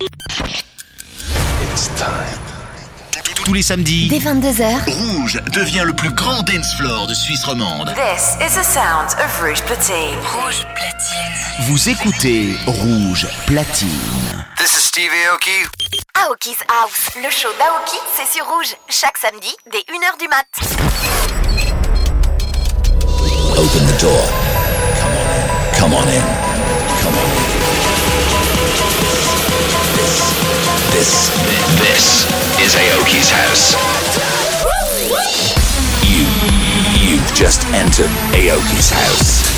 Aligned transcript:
It's 0.00 1.88
time. 1.96 2.38
Tous 3.44 3.52
les 3.52 3.62
samedis, 3.62 4.08
Dès 4.08 4.18
22h, 4.18 4.84
Rouge 4.86 5.40
devient 5.52 5.82
le 5.84 5.92
plus 5.92 6.10
grand 6.10 6.42
dance 6.42 6.74
floor 6.76 7.06
de 7.08 7.14
Suisse 7.14 7.42
romande. 7.44 7.92
This 7.94 8.36
is 8.40 8.54
the 8.54 8.62
sound 8.62 9.08
of 9.18 9.40
Rouge 9.42 9.60
Platine. 9.62 10.14
Rouge 10.34 10.64
Platine. 10.74 11.66
vous 11.66 11.88
écoutez 11.88 12.56
Rouge 12.66 13.26
Platine. 13.46 13.88
This 14.58 14.72
is 14.76 14.82
Steve 14.86 15.10
Aoki. 15.30 15.66
Aoki's 16.14 16.58
House, 16.68 17.10
le 17.16 17.30
show 17.30 17.48
d'Aoki, 17.58 17.98
c'est 18.16 18.30
sur 18.32 18.46
Rouge. 18.46 18.76
Chaque 18.88 19.18
samedi, 19.18 19.52
dès 19.72 19.78
1h 19.78 20.18
du 20.20 20.28
mat. 20.28 20.46
Open 23.56 23.86
the 23.86 24.00
door. 24.00 24.28
Come 25.00 25.12
on 25.14 25.26
in. 25.32 25.78
Come 25.80 25.94
on 25.94 26.08
in. 26.08 26.37
This, 31.08 31.30
this, 31.80 32.24
is 32.60 32.74
Aoki's 32.74 33.30
house. 33.30 33.72
You, 36.04 36.26
you've 37.00 37.34
just 37.34 37.64
entered 37.68 38.10
Aoki's 38.34 38.90
house. 38.90 39.57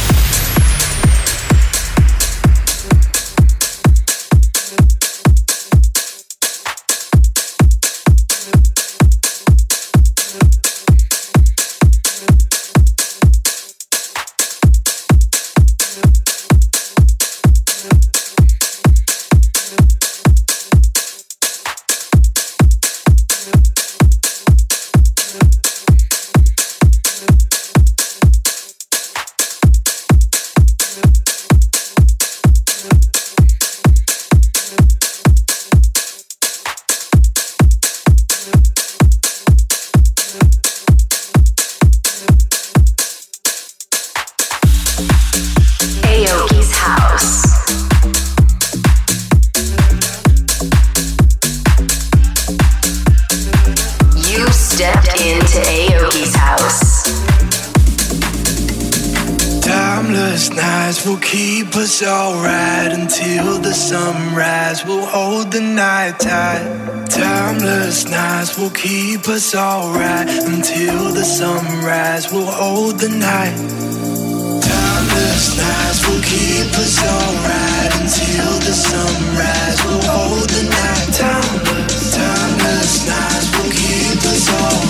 Us 62.02 62.09
alright 62.09 62.93
until 62.93 63.59
the 63.59 63.73
sunrise. 63.73 64.84
We'll 64.84 65.06
hold 65.06 65.53
the 65.53 65.60
night 65.60 66.19
tight. 66.19 67.06
Timeless 67.09 68.09
nights 68.09 68.59
will 68.59 68.70
keep 68.70 69.28
us 69.28 69.54
alright 69.54 70.28
until 70.28 71.12
the 71.12 71.25
sunrise. 71.25 72.32
We'll 72.32 72.47
hold 72.47 73.00
the 73.00 73.09
night. 73.09 73.56
Timeless 74.62 75.56
nights 75.59 76.00
will 76.06 76.22
keep 76.22 76.72
us 76.78 76.97
alright 77.04 77.93
until 78.00 78.50
the 78.66 78.75
sunrise. 78.75 79.78
We'll 79.84 80.04
hold 80.04 80.48
the 80.48 80.65
night. 80.71 81.09
Timeless, 81.12 82.15
timeless 82.15 83.06
nights 83.06 83.48
will 83.56 83.72
keep 83.72 84.19
us 84.25 84.48
alright 84.48 84.90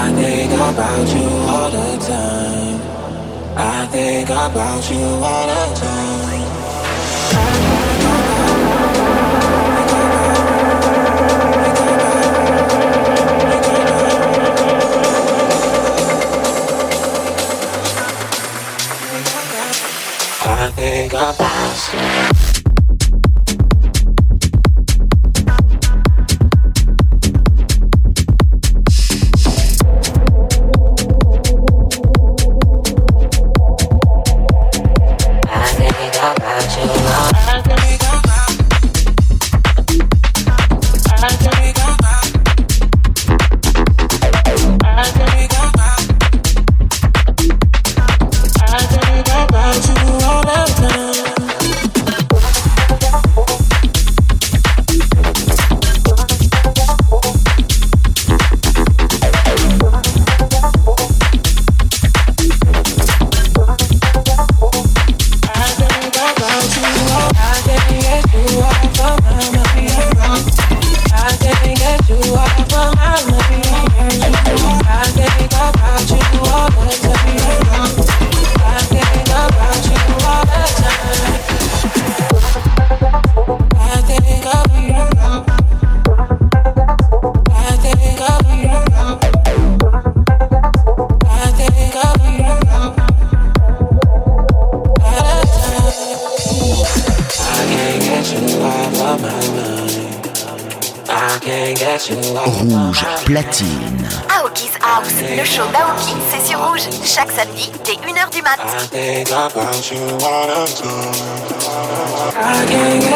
I 0.00 0.12
think 0.12 0.52
about 0.52 1.08
you 1.12 1.28
all 1.52 1.70
the 1.70 1.98
time. 2.06 2.80
I 3.56 3.86
think 3.90 4.28
about 4.30 4.90
you 4.90 5.00
all 5.00 5.46
the 5.48 5.74
time. 5.74 6.18
I 20.50 20.70
think 20.76 21.12
about 21.12 22.42
you. 22.42 22.47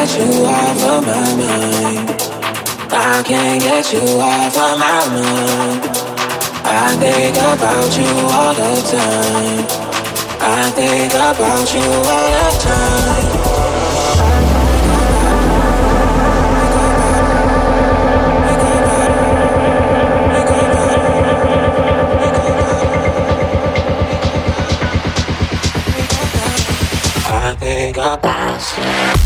Get 0.05 0.19
you 0.19 0.45
off 0.45 0.83
of 0.83 1.07
my 1.07 1.37
mind. 1.37 2.11
I 2.91 3.23
can't 3.25 3.63
get 3.63 3.93
you 3.93 4.01
off 4.01 4.57
of 4.57 4.79
my 4.81 5.07
mind. 5.15 5.81
I 6.65 6.97
think 6.99 7.37
about 7.37 7.97
you 7.97 8.11
all 8.35 8.53
the 8.53 8.83
time. 8.91 9.65
I 10.41 10.71
think 10.73 11.15
about 11.15 11.73
you 11.73 11.87
all 12.11 12.31
the 12.35 12.51
time. 12.59 13.43
I 27.29 27.55
think 27.55 27.97
about 27.97 29.17
you. 29.17 29.22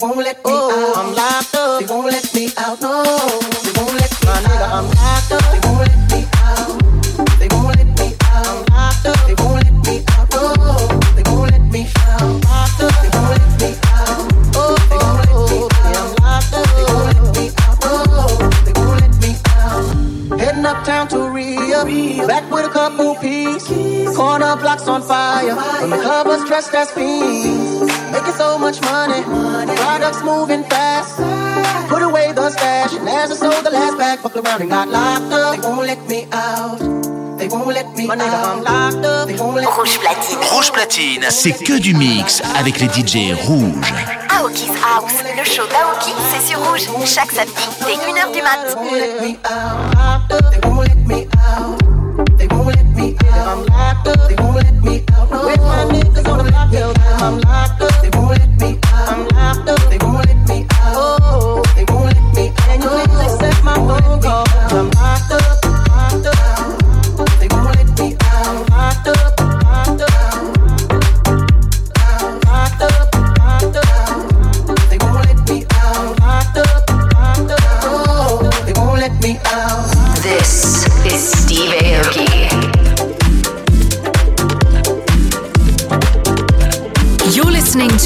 won't 0.00 0.16
let 0.16 0.44
me 0.44 0.52
out. 0.52 0.96
I'm 0.96 1.14
locked 1.14 1.54
up. 1.54 1.80
They 1.80 1.86
won't 1.86 2.06
let 2.06 2.34
me 2.34 2.48
out. 2.56 2.80
No, 2.80 3.04
they 3.64 3.72
won't 3.76 3.94
let 4.00 4.10
me 4.10 4.26
My 4.26 4.40
nigga, 4.40 4.68
I'm 4.72 4.86
locked 4.96 5.32
up. 5.32 5.44
They 5.52 5.60
won't 5.68 5.80
let 5.88 6.00
me 6.10 6.20
out. 6.40 7.38
They 7.38 7.48
won't 7.52 7.76
let 7.76 7.86
me 7.98 8.16
out. 8.32 8.46
I'm 8.46 8.64
locked 8.72 9.06
up. 9.06 9.18
They 9.26 9.34
won't 9.42 9.62
let 9.62 9.74
me 9.86 10.04
out. 10.08 10.30
No, 10.32 10.54
they 11.16 11.22
won't 11.28 11.50
let 11.50 11.60
me 11.60 11.86
out. 11.96 12.20
Locked 12.48 12.80
up. 12.80 12.94
They 13.02 13.10
won't 13.12 13.30
let 13.36 13.52
me 13.60 13.70
out. 13.92 14.24
Oh, 14.56 14.76
they 14.88 14.96
won't 14.96 15.20
let 15.20 15.36
me 15.52 15.58
out. 15.84 16.00
I'm 16.00 16.10
locked 16.24 16.54
up. 16.54 16.66
They 16.76 16.84
won't 16.88 17.06
let 17.10 17.20
me 17.36 17.44
out. 17.60 17.76
No, 17.84 18.26
they 18.64 18.72
won't 18.80 19.00
let 19.00 19.14
me 19.20 19.30
out. 19.60 20.40
Heading 20.40 20.64
uptown 20.64 21.08
to 21.08 21.28
Rio, 21.28 21.84
back 22.26 22.50
with 22.50 22.64
a 22.64 22.70
couple 22.70 23.16
peas. 23.16 23.64
Corner 24.16 24.56
blocks 24.56 24.88
on 24.88 25.02
fire, 25.02 25.56
and 25.82 25.92
the 25.92 25.98
club 25.98 26.26
was 26.26 26.42
dressed 26.46 26.74
as 26.74 26.90
fiends. 26.90 27.29
running 34.52 34.68
got 34.68 34.88
locked 34.88 35.32
up. 35.32 35.54
They 35.54 35.68
won't 35.68 35.86
let 35.86 36.08
me 36.08 36.26
out. 36.32 36.78
They 37.38 37.48
won't 37.48 37.68
let 37.68 37.96
me 37.96 38.08
out. 38.10 38.64
Rouge 39.76 39.98
platine. 39.98 40.38
Rouge 40.52 40.72
platine, 40.72 41.24
c'est 41.30 41.52
que 41.52 41.78
du 41.78 41.94
mix 41.94 42.42
avec 42.58 42.80
les 42.80 42.88
DJ 42.88 43.34
rouges. 43.46 43.92
Aoki's 44.30 44.70
House, 44.82 45.22
le 45.36 45.44
show 45.44 45.66
d'Aoki, 45.66 46.12
c'est 46.30 46.48
sur 46.48 46.58
Rouge. 46.58 46.88
Chaque 47.06 47.30
samedi, 47.30 47.52
dès 47.86 47.94
1h 47.94 48.32
du 48.32 48.42
mat. 48.42 48.76
Let 48.92 49.20
me 49.20 49.36
out. 49.44 49.89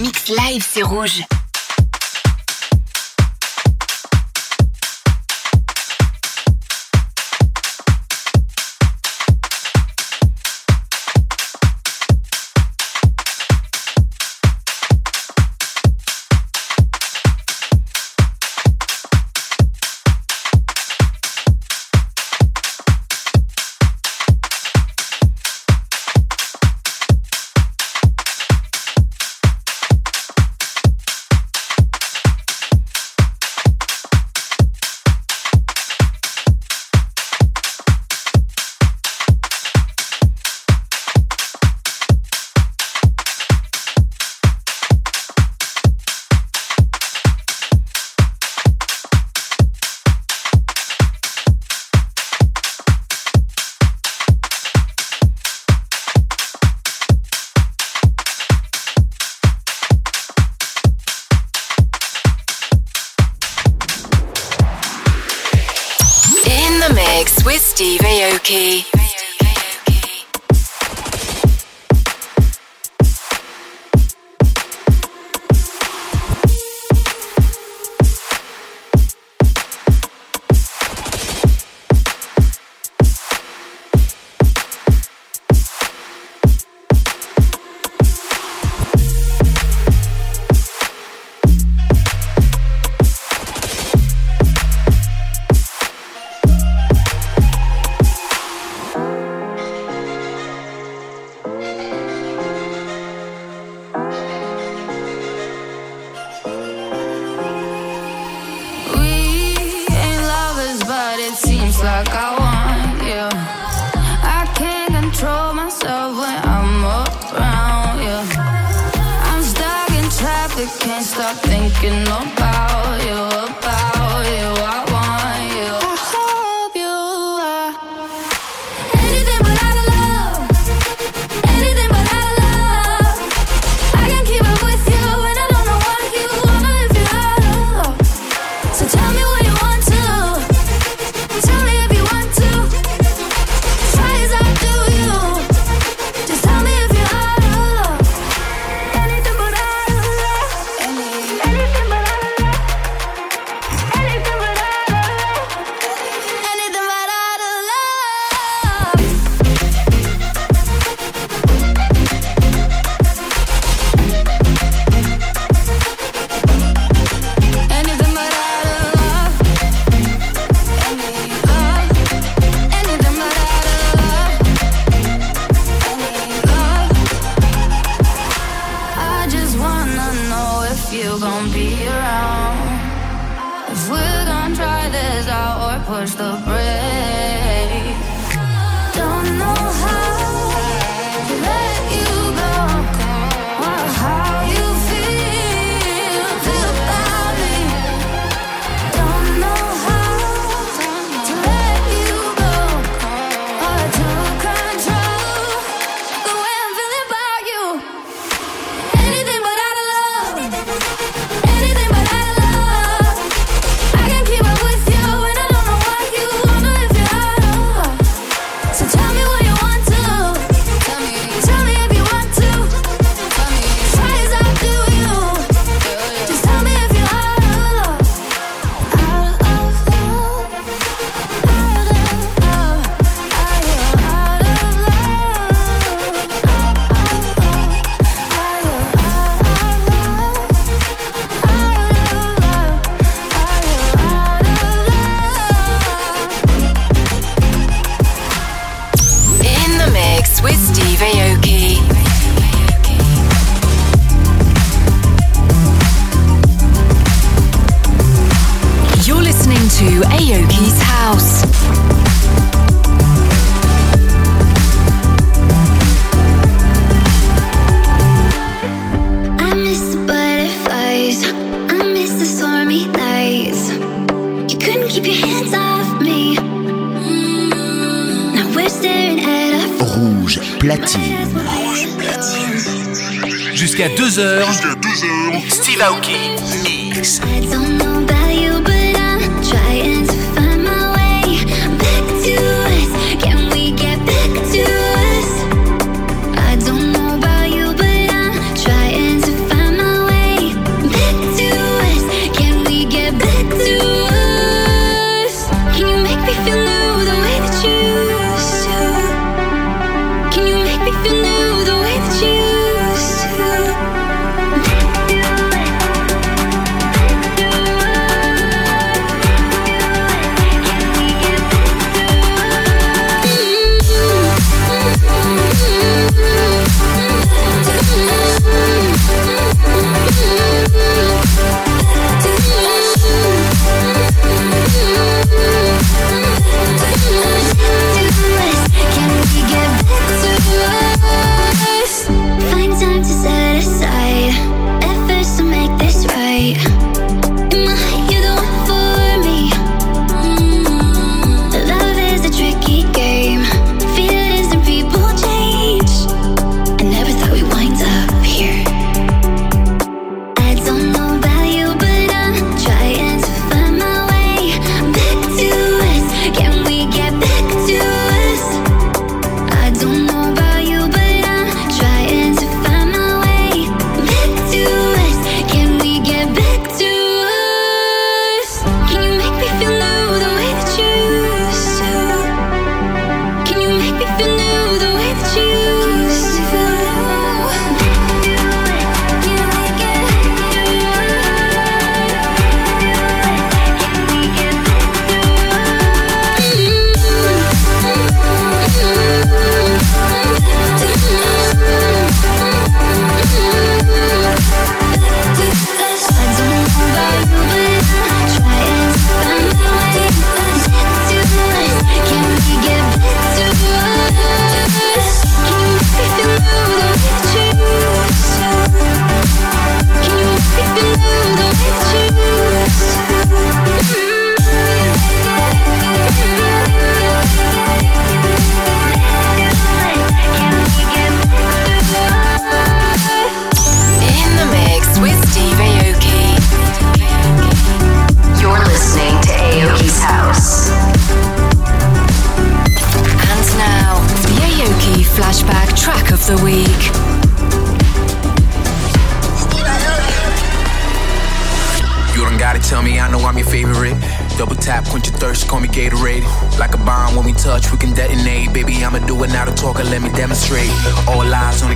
Mix 0.00 0.28
live, 0.30 0.66
c'est 0.68 0.82
rouge. 0.82 1.22
Jusqu'à 185.24 186.93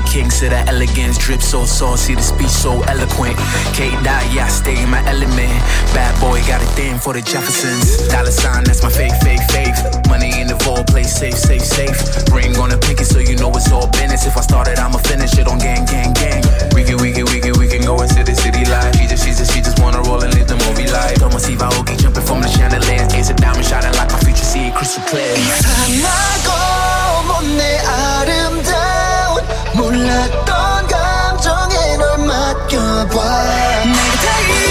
kings 0.08 0.42
of 0.42 0.50
the 0.50 0.60
elegance. 0.68 1.18
Drip 1.18 1.40
so 1.40 1.64
saucy, 1.64 2.14
the 2.14 2.22
speech 2.22 2.48
so 2.48 2.82
eloquent. 2.88 3.36
K 3.76 3.90
dot, 4.02 4.24
yeah, 4.32 4.46
I 4.46 4.48
stay 4.48 4.80
in 4.82 4.88
my 4.90 5.04
element. 5.06 5.52
Bad 5.92 6.16
boy 6.20 6.40
got 6.48 6.62
a 6.62 6.68
thing 6.72 6.98
for 6.98 7.12
the 7.12 7.22
Jeffersons. 7.22 8.08
Dollar 8.08 8.32
sign, 8.32 8.64
that's 8.64 8.82
my 8.82 8.90
faith, 8.90 9.14
faith, 9.22 9.44
faith. 9.52 9.78
Money 10.08 10.40
in 10.40 10.48
the 10.48 10.56
vault, 10.64 10.86
play 10.88 11.04
safe, 11.04 11.36
safe, 11.36 11.62
safe. 11.62 11.96
Ring 12.32 12.56
on 12.56 12.70
the 12.70 12.78
pinky, 12.78 13.04
so 13.04 13.18
you 13.18 13.36
know 13.36 13.52
it's 13.52 13.70
all 13.70 13.86
business. 13.92 14.26
If 14.26 14.36
I 14.36 14.40
started, 14.40 14.78
I'ma 14.78 14.98
finish 14.98 15.36
it 15.38 15.46
on 15.46 15.58
gang, 15.58 15.84
gang, 15.84 16.12
gang. 16.14 16.42
We 16.74 16.84
can, 16.84 16.96
we 16.98 17.12
can, 17.12 17.26
we 17.28 17.40
can, 17.40 17.54
we 17.60 17.68
can 17.68 17.84
go 17.84 18.00
into 18.00 18.24
the 18.24 18.34
city 18.34 18.64
life. 18.66 18.96
She 18.96 19.06
just, 19.06 19.24
she 19.24 19.30
just, 19.30 19.52
she 19.52 19.60
just 19.60 19.78
wanna 19.80 20.00
roll 20.02 20.22
and 20.24 20.32
live 20.34 20.48
the 20.48 20.56
movie 20.66 20.88
life. 20.90 21.18
Thomas 21.20 21.48
Ivaoki 21.48 21.98
jumping 22.00 22.24
from 22.24 22.40
the 22.40 22.48
chandelier. 22.48 23.06
Ace 23.12 23.30
a 23.30 23.34
diamond 23.34 23.66
shining 23.66 23.92
like 23.94 24.10
my 24.10 24.18
future, 24.20 24.44
see 24.44 24.68
it 24.68 24.74
crystal 24.74 25.02
clear. 25.04 25.36
I'm 27.88 28.47
몰랐던 29.78 30.86
감정에 30.88 31.96
널 31.98 32.18
맡겨봐. 32.18 33.14
내가 33.84 34.10
다 34.22 34.67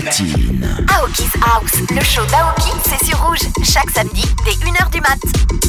Aoki's 0.00 1.34
House, 1.44 1.72
le 1.90 2.02
show 2.02 2.24
d'Aoki, 2.30 2.70
c'est 2.88 3.04
sur 3.04 3.22
rouge, 3.22 3.40
chaque 3.62 3.90
samedi 3.90 4.24
dès 4.46 4.52
1h 4.52 4.90
du 4.90 5.00
mat. 5.02 5.59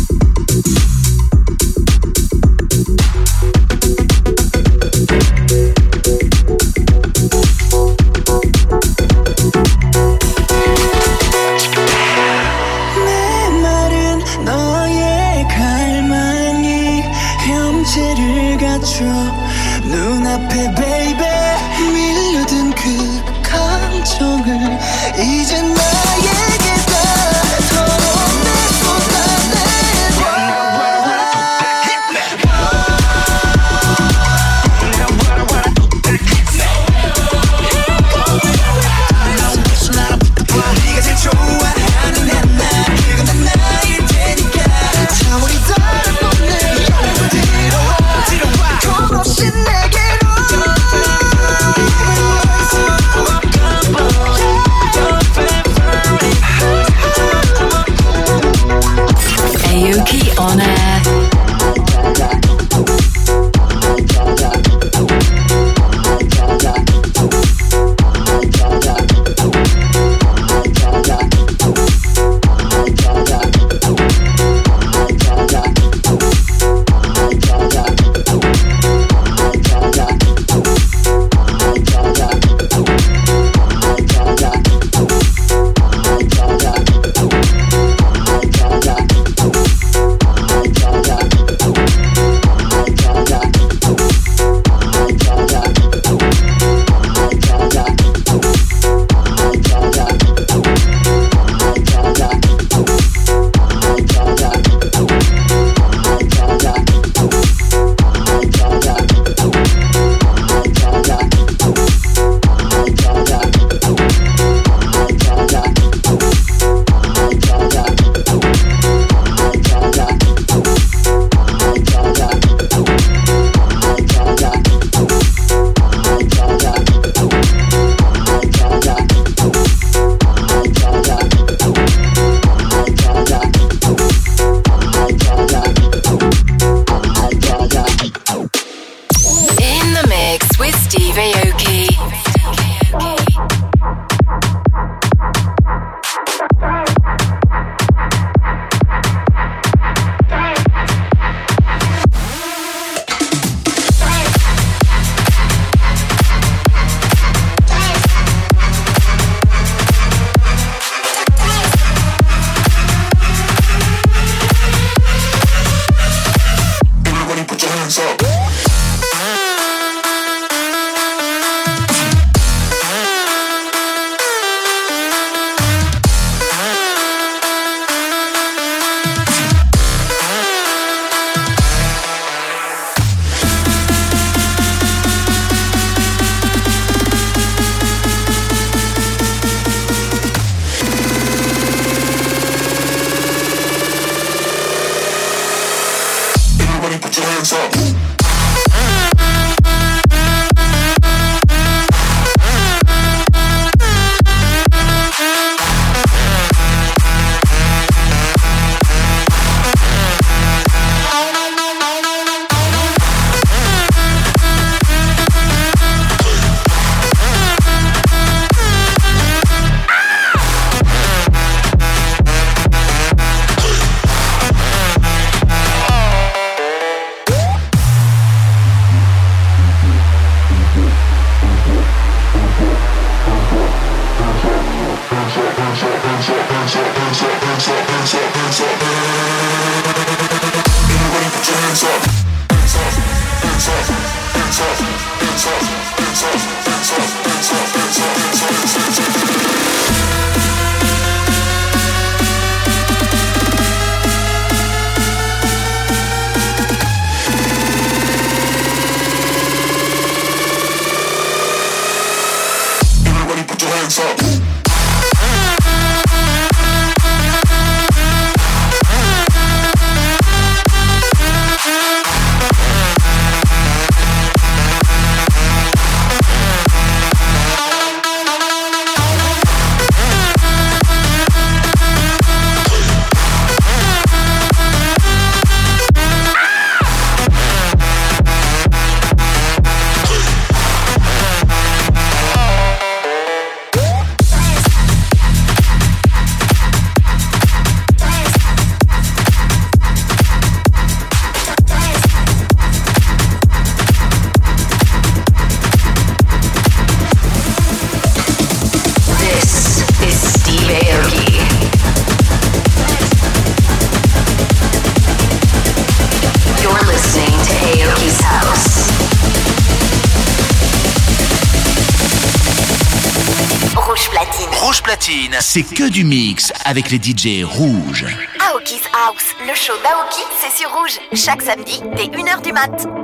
C'est 325.54 325.64
que 325.64 325.90
du 325.90 326.06
mix 326.06 326.54
avec 326.64 326.92
les 326.92 326.98
DJ 326.98 327.44
rouges. 327.44 328.06
Aoki's 328.40 328.84
House, 328.94 329.36
le 329.42 329.54
show 329.54 329.74
d'Aoki, 329.84 330.22
c'est 330.40 330.58
sur 330.58 330.72
rouge. 330.72 330.98
Chaque 331.14 331.42
samedi, 331.42 331.82
dès 331.98 332.06
1h 332.06 332.42
du 332.42 332.54
mat'. 332.54 333.01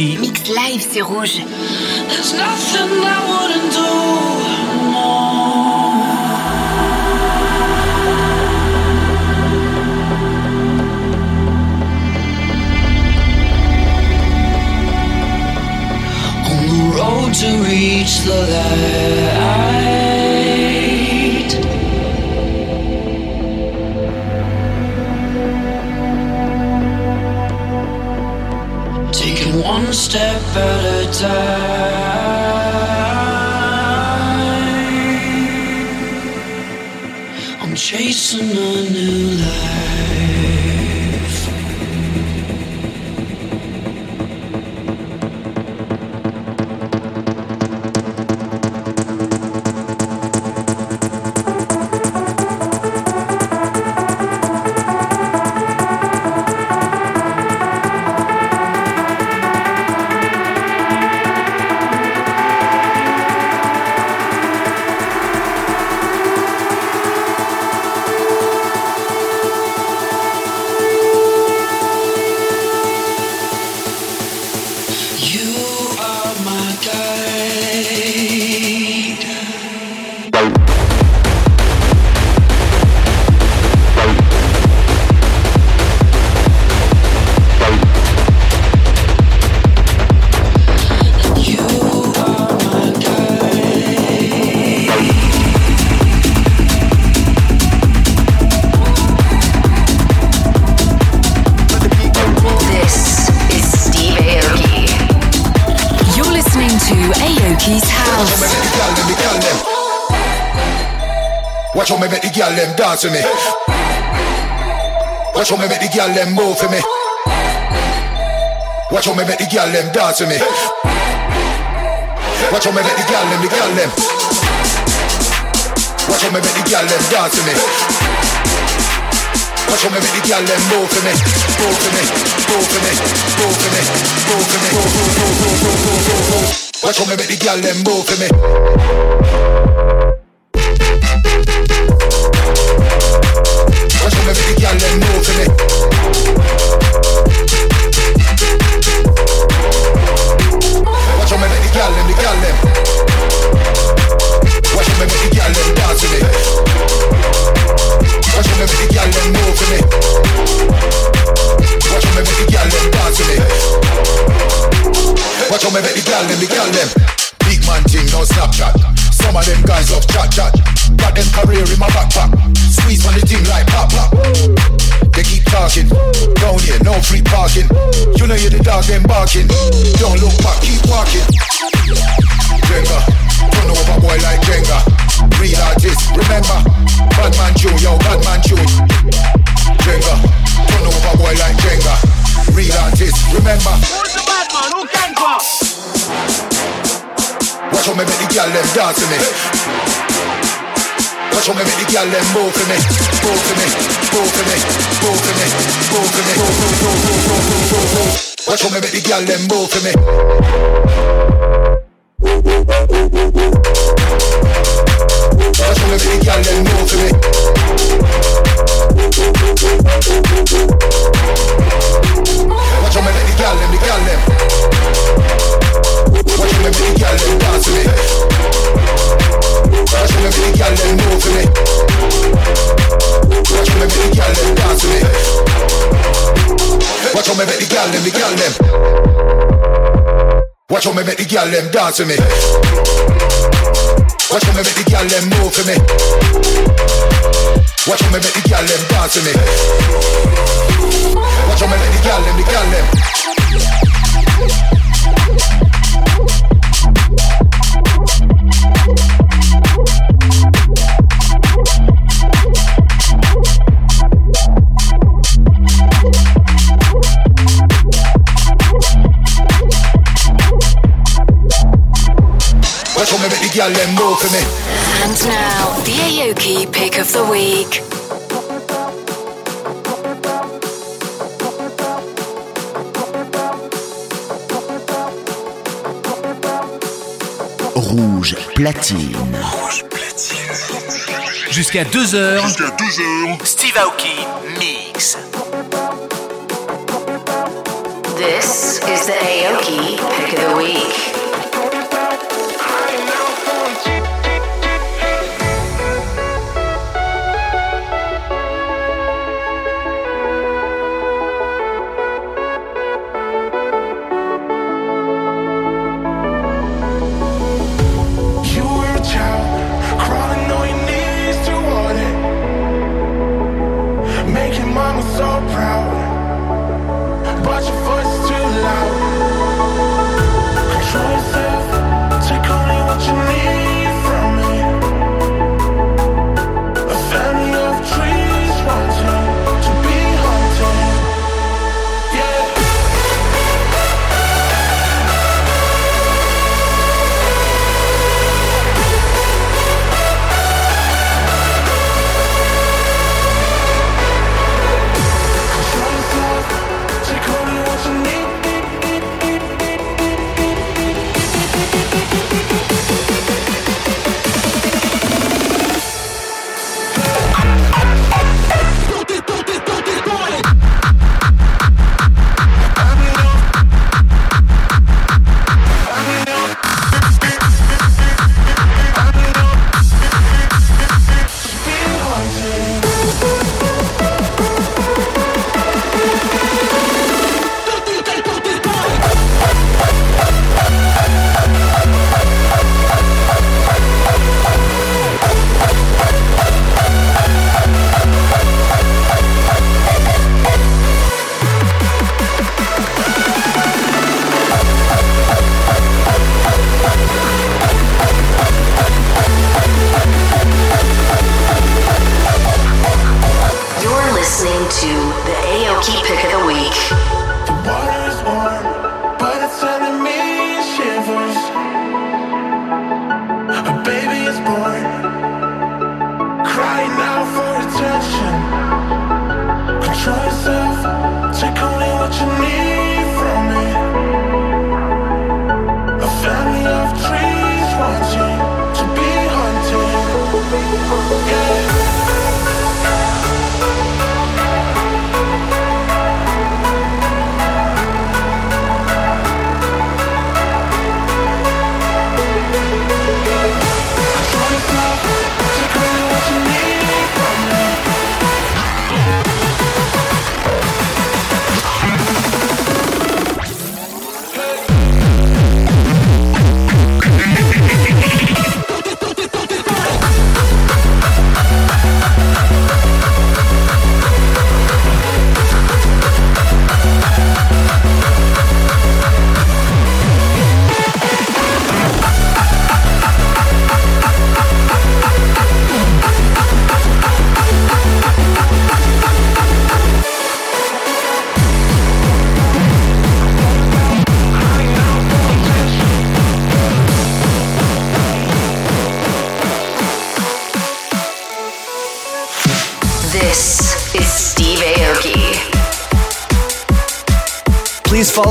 Mix 0.00 0.48
live, 0.48 0.86
c'est 0.90 1.02
rouge. 1.02 1.42
There's 2.08 2.32
nothing 2.32 3.04
I 3.04 3.18
wouldn't 3.28 3.70
do 3.70 3.84
the 16.66 16.82
road 16.96 17.34
to 17.34 17.48
reach 17.68 18.20
the 18.20 18.40
light. 18.54 19.39
dance 112.90 113.04
with 113.06 113.14
me. 113.14 113.22
Watch 115.30 115.50
how 115.50 115.56
me 115.62 115.68
make 115.70 115.78
the 115.78 115.86
girl 115.94 116.10
them 116.10 116.34
move 116.34 116.58
for 116.58 116.66
me. 116.74 116.82
Watch 118.90 119.06
how 119.06 119.14
me 119.14 119.22
make 119.22 119.38
the 119.38 119.46
girl 119.46 119.70
them 119.70 119.86
dance 119.94 120.18
with 120.18 120.26
me. 120.26 120.38
Watch 122.50 122.66
how 122.66 122.74
me 122.74 122.82
make 122.82 122.98
the 122.98 123.06
girl 123.06 123.22
them, 123.30 123.46
the 123.46 123.50
girl 123.54 123.70
them. 123.78 123.90
Watch 126.10 126.22
how 126.26 126.34
me 126.34 126.42
make 126.42 126.50
the 126.50 126.66
girl 126.66 126.82
them 126.82 127.02
dance 127.14 127.38
with 127.38 127.46
me. 127.46 127.54
Watch 129.70 129.86
how 129.86 129.94
me 129.94 130.02
make 130.02 130.14
the 130.18 130.26
girl 130.26 130.42
them 130.42 130.58
move 130.74 130.90
for 130.90 131.02
me, 131.06 131.14
move 131.14 131.78
for 131.78 131.94
me, 131.94 132.02
move 132.50 132.66
for 132.66 132.82
me, 132.82 132.90
move 133.38 133.54
for 133.54 133.70
me, 133.70 133.86
move 134.34 134.50
for 134.50 134.58
me, 134.66 134.74
move, 134.74 134.98
move, 134.98 135.46
move, 135.46 135.62
move, 135.62 135.78
move, 135.78 136.10
move, 136.10 136.26
move. 136.26 136.82
Watch 136.82 136.98
how 136.98 137.06
me 137.06 137.14
make 137.14 137.30
the 137.30 137.38
girl 137.38 137.54
them 137.62 137.86
move 137.86 138.02
for 138.02 138.18
me. 138.18 140.09
Snapchat. 168.30 168.72
Some 169.12 169.36
of 169.36 169.44
them 169.44 169.62
guys 169.62 169.90
love 169.90 170.06
chat 170.08 170.30
chat. 170.30 170.52
Got 170.96 171.14
them 171.14 171.26
career 171.32 171.64
in 171.64 171.78
my 171.78 171.88
backpack. 171.88 172.30
Squeeze 172.56 173.06
on 173.06 173.14
the 173.14 173.20
thing 173.26 173.44
like 173.48 173.69
pop 175.70 175.86
pop. 175.86 175.86
They 175.86 175.86
keep 175.86 175.86
talking. 175.86 175.88
Down 176.40 176.58
here, 176.58 176.78
no 176.82 176.94
free 177.00 177.22
parking. 177.22 177.68
You 178.16 178.26
know 178.26 178.34
you're 178.34 178.50
the 178.50 178.62
dog, 178.62 178.84
them 178.84 179.02
barking. 179.04 179.46
Don't 179.98 180.18
look 180.20 180.34
back, 180.42 180.60
keep 180.62 180.82
walking. 180.88 181.26
Jenga, 182.66 182.98
turn 183.50 183.70
over 183.70 184.00
boy 184.00 184.18
like 184.22 184.40
Jenga. 184.42 184.78
Real 185.38 185.60
artist, 185.62 186.10
remember. 186.10 186.58
Bad 187.14 187.32
man 187.36 187.54
tune, 187.54 187.78
yo, 187.78 187.98
bad 187.98 188.20
man 188.24 188.40
tune. 188.42 188.66
Jenga, 189.84 190.14
turn 190.68 190.86
over 190.86 191.16
boy 191.18 191.34
like 191.38 191.56
Jenga. 191.62 191.94
Real 192.54 192.76
artist, 192.82 193.18
remember. 193.32 193.74
Who's 193.86 194.14
the 194.14 194.22
bad 194.26 194.46
man? 194.52 194.70
Who 194.74 194.86
can 194.88 195.14
go? 195.14 195.38
Watch 197.72 197.86
how 197.86 197.94
me 197.94 198.04
make 198.04 198.18
the 198.18 198.26
girl 198.34 198.50
them 198.50 198.66
dance 198.74 198.98
for 198.98 199.08
me. 199.10 199.89
Watch 201.32 201.46
how 201.46 201.54
me 201.54 201.62
make 201.64 201.78
the 201.78 201.86
girl 201.92 202.06
them 202.10 202.26
move 202.34 202.52
for 202.52 202.66
me, 202.68 202.76
move 203.22 203.40
for 203.40 203.54
me, 203.58 203.66
move 204.12 204.30
for 204.30 204.44
me, 204.44 204.56
move 205.00 205.20
for 205.20 205.34
me, 205.38 205.46
move 205.90 206.10
for 206.10 206.22
me, 206.26 206.34
move, 206.34 206.58
move, 206.58 206.78
move, 206.80 206.98
move, 207.00 207.24
move, 207.26 207.46
move, 207.48 207.70
move, 207.70 207.94
move. 207.94 208.30
Me 208.70 208.78
make 208.80 208.92
the 208.92 209.00
girl 209.02 209.22
them 209.24 209.42
move 209.50 209.68
for 209.68 209.80
me. 209.82 209.92
Watch 215.58 215.78
how 215.78 215.86
me 215.86 215.96
make 215.98 216.06
the 216.06 216.18
girl 216.24 216.40
them 216.42 216.58
move 216.64 216.86
for 216.88 216.98
me. 216.98 217.10
Watch 222.82 222.94
how 222.94 223.02
me 223.02 223.10
make 223.10 223.26
the 223.26 223.34
girl 223.38 223.54
them, 223.56 223.70
the 223.70 223.78
girl 223.84 224.00
them. 224.04 225.59
Watch 226.40 226.56
how 226.56 226.64
me 226.64 226.72
make 226.72 226.80
the 226.80 226.96
girl 226.96 227.12
them 227.20 227.36
dance 227.36 227.68
for 227.68 227.76
me. 227.76 227.84
Watch 229.92 230.08
how 230.08 230.24
me 230.24 230.32
make 230.32 230.40
the 230.40 230.56
girl 230.56 230.72
them 230.72 230.96
move 230.96 231.20
for 231.20 231.36
me. 231.36 231.44
Watch 233.52 233.68
how 233.68 233.76
me 233.76 233.84
make 233.84 234.00
the 234.00 234.08
girl 234.16 234.32
them 234.32 234.56
dance 234.56 234.80
for 234.80 234.88
me. 234.88 235.04
Watch 237.12 237.28
how 237.28 237.36
me 237.36 237.44
make 237.44 237.60
the 237.60 237.68
girl 237.68 237.84
them, 237.92 238.00
the 238.00 238.08
girl 238.16 238.32
them. 238.40 238.56
Watch 240.70 240.84
how 240.84 240.92
me 240.96 241.02
make 241.04 241.18
the 241.18 241.26
girl 241.28 241.44
them 241.44 241.70
dance 241.70 241.98
for 242.00 242.06
me. 242.08 242.16
Watch 244.32 244.44
how 244.48 244.56
me 244.56 244.62
make 244.64 244.80
the 244.80 244.84
girl 244.88 245.04
them 245.04 245.28
move 245.28 245.52
for 245.52 245.68
me. 245.68 245.76
Watch 247.84 248.00
how 248.00 248.08
me 248.08 248.16
make 248.16 248.32
the 248.32 248.40
girl 248.48 248.64
them 248.64 248.80
dance 248.88 249.12
for 249.12 249.20
me. 249.28 249.36
Watch 251.52 251.60
how 251.60 251.68
me 251.68 251.76
make 251.76 251.92
the 251.92 252.00
girl 252.00 252.24
them, 252.24 252.32
the 252.40 252.48
girl 252.48 252.64
them. 252.72 254.79
Them 273.50 273.96
for 273.96 274.30
me. 274.32 274.38
And 275.02 275.26
now, 275.26 275.74
the 275.82 275.90
Aoki 275.90 276.70
pick 276.70 276.98
of 276.98 277.12
the 277.12 277.24
week. 277.24 277.82
Rouge 287.74 288.36
platine. 288.54 289.16
Jusqu'à 291.50 291.82
2h. 291.82 292.42
Jusqu'à 292.42 292.70
2h. 292.70 293.44
Steve 293.44 293.76
Aoki 293.78 294.26
mix. 294.60 295.18
This 298.16 298.80
is 298.86 299.06
the 299.06 299.18
Aoki 299.44 299.96
pick 300.16 300.38
of 300.38 300.50
the 300.50 300.56
week. 300.56 301.29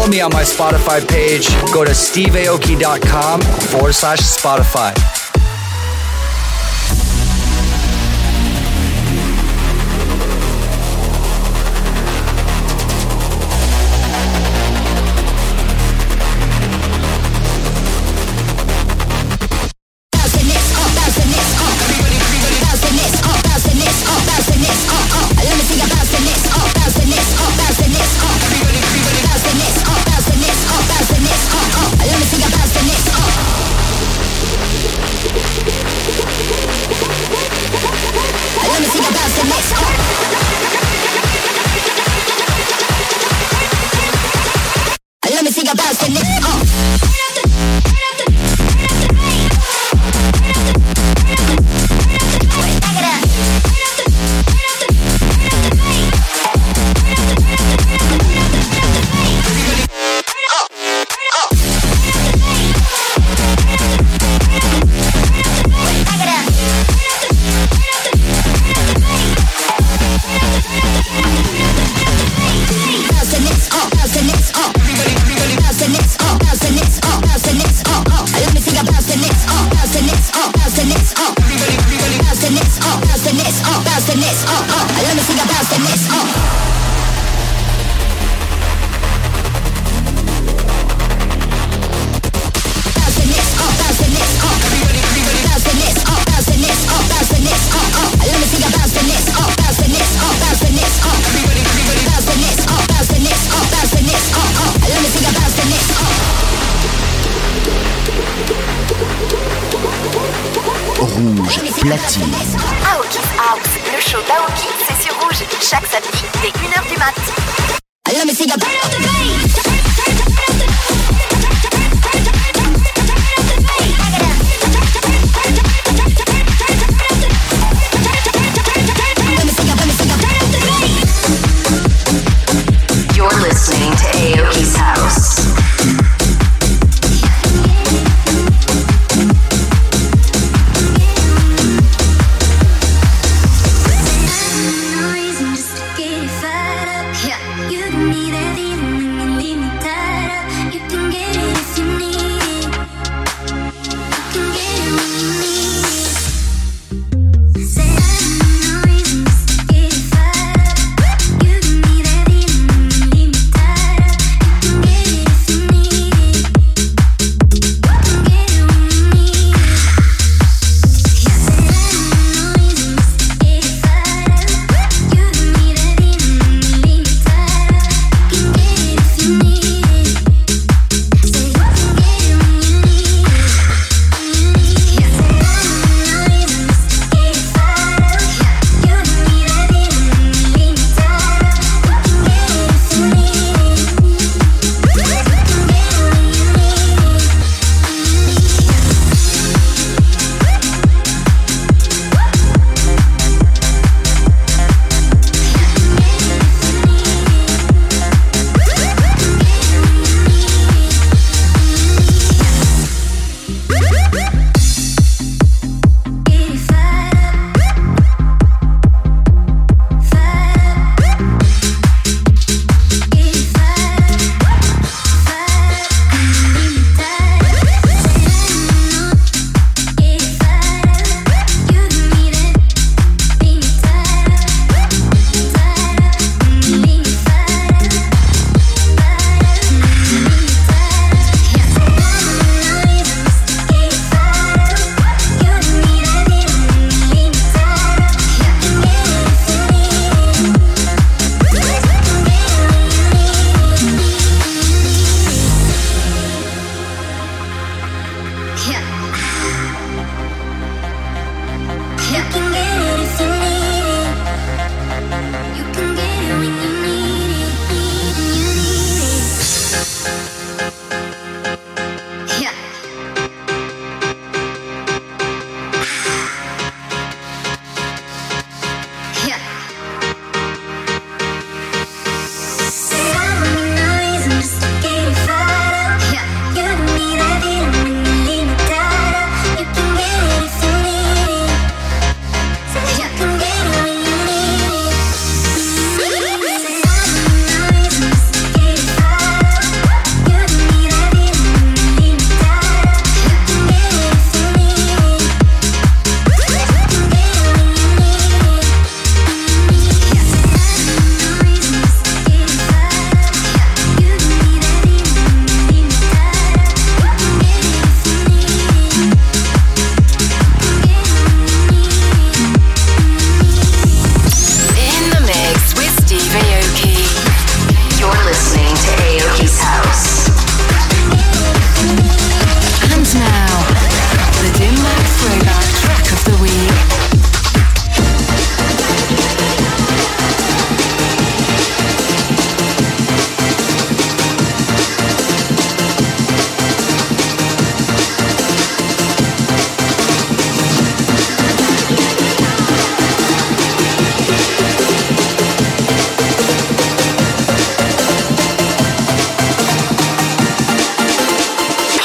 Me 0.09 0.21
on 0.21 0.31
my 0.31 0.43
Spotify 0.43 1.05
page. 1.07 1.47
Go 1.73 1.83
to 1.83 1.91
steveaoki.com 1.91 3.41
forward 3.41 3.93
slash 3.93 4.19
Spotify. 4.19 5.08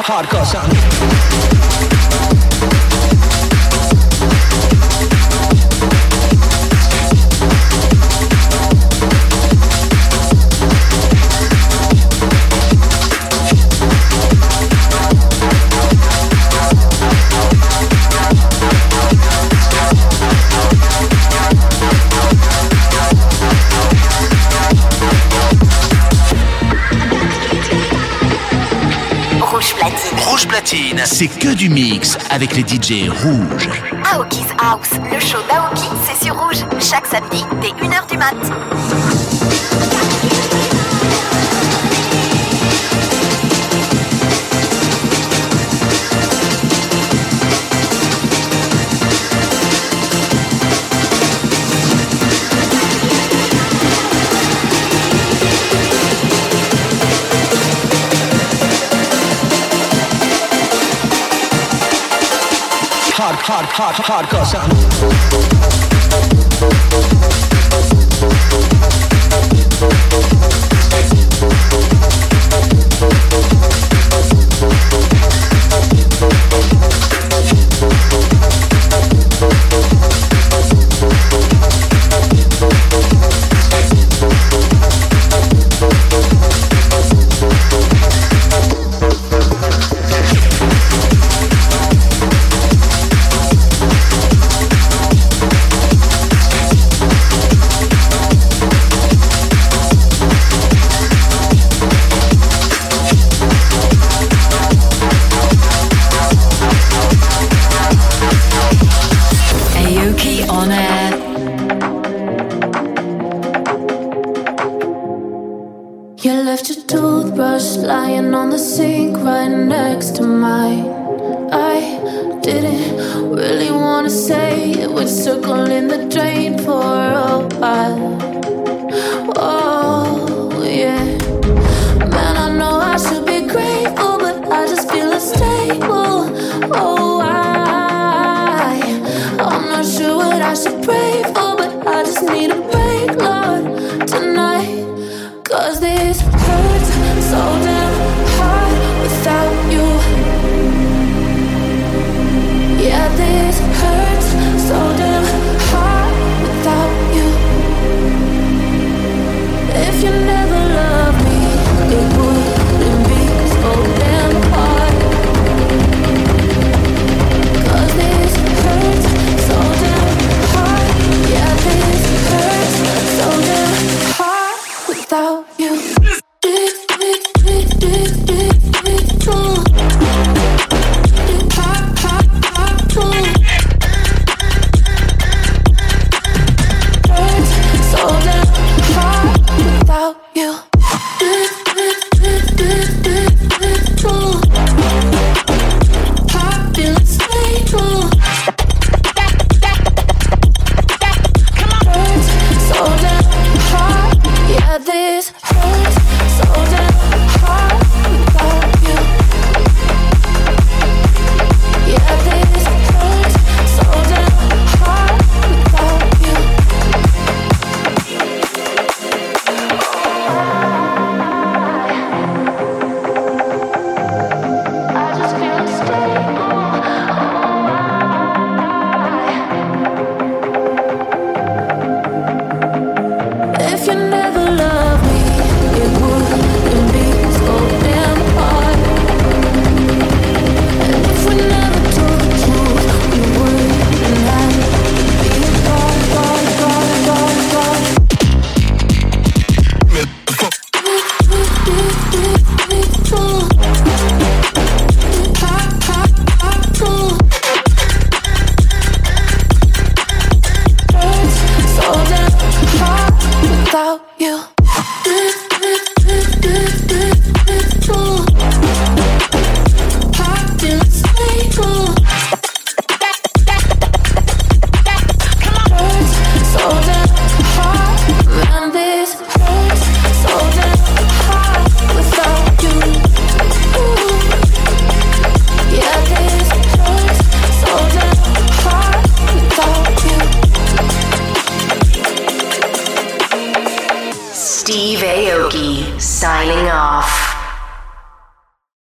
hardcore 0.00 0.44
sound. 0.46 1.51
C'est 31.22 31.38
que 31.38 31.54
du 31.54 31.68
mix 31.68 32.18
avec 32.30 32.56
les 32.56 32.62
DJ 32.62 33.08
rouges. 33.08 33.68
Aoki's 34.12 34.48
House, 34.58 34.90
le 35.12 35.20
show 35.20 35.38
d'Aoki, 35.48 35.88
c'est 36.04 36.24
sur 36.24 36.36
Rouge. 36.36 36.64
Chaque 36.80 37.06
samedi, 37.06 37.44
dès 37.60 37.68
1h 37.68 38.10
du 38.10 38.18
mat. 38.18 39.11
Hard, 63.44 63.66
hard, 63.66 63.96
hard, 63.96 64.26
hardcore 64.26 64.46
sound. 67.00 67.11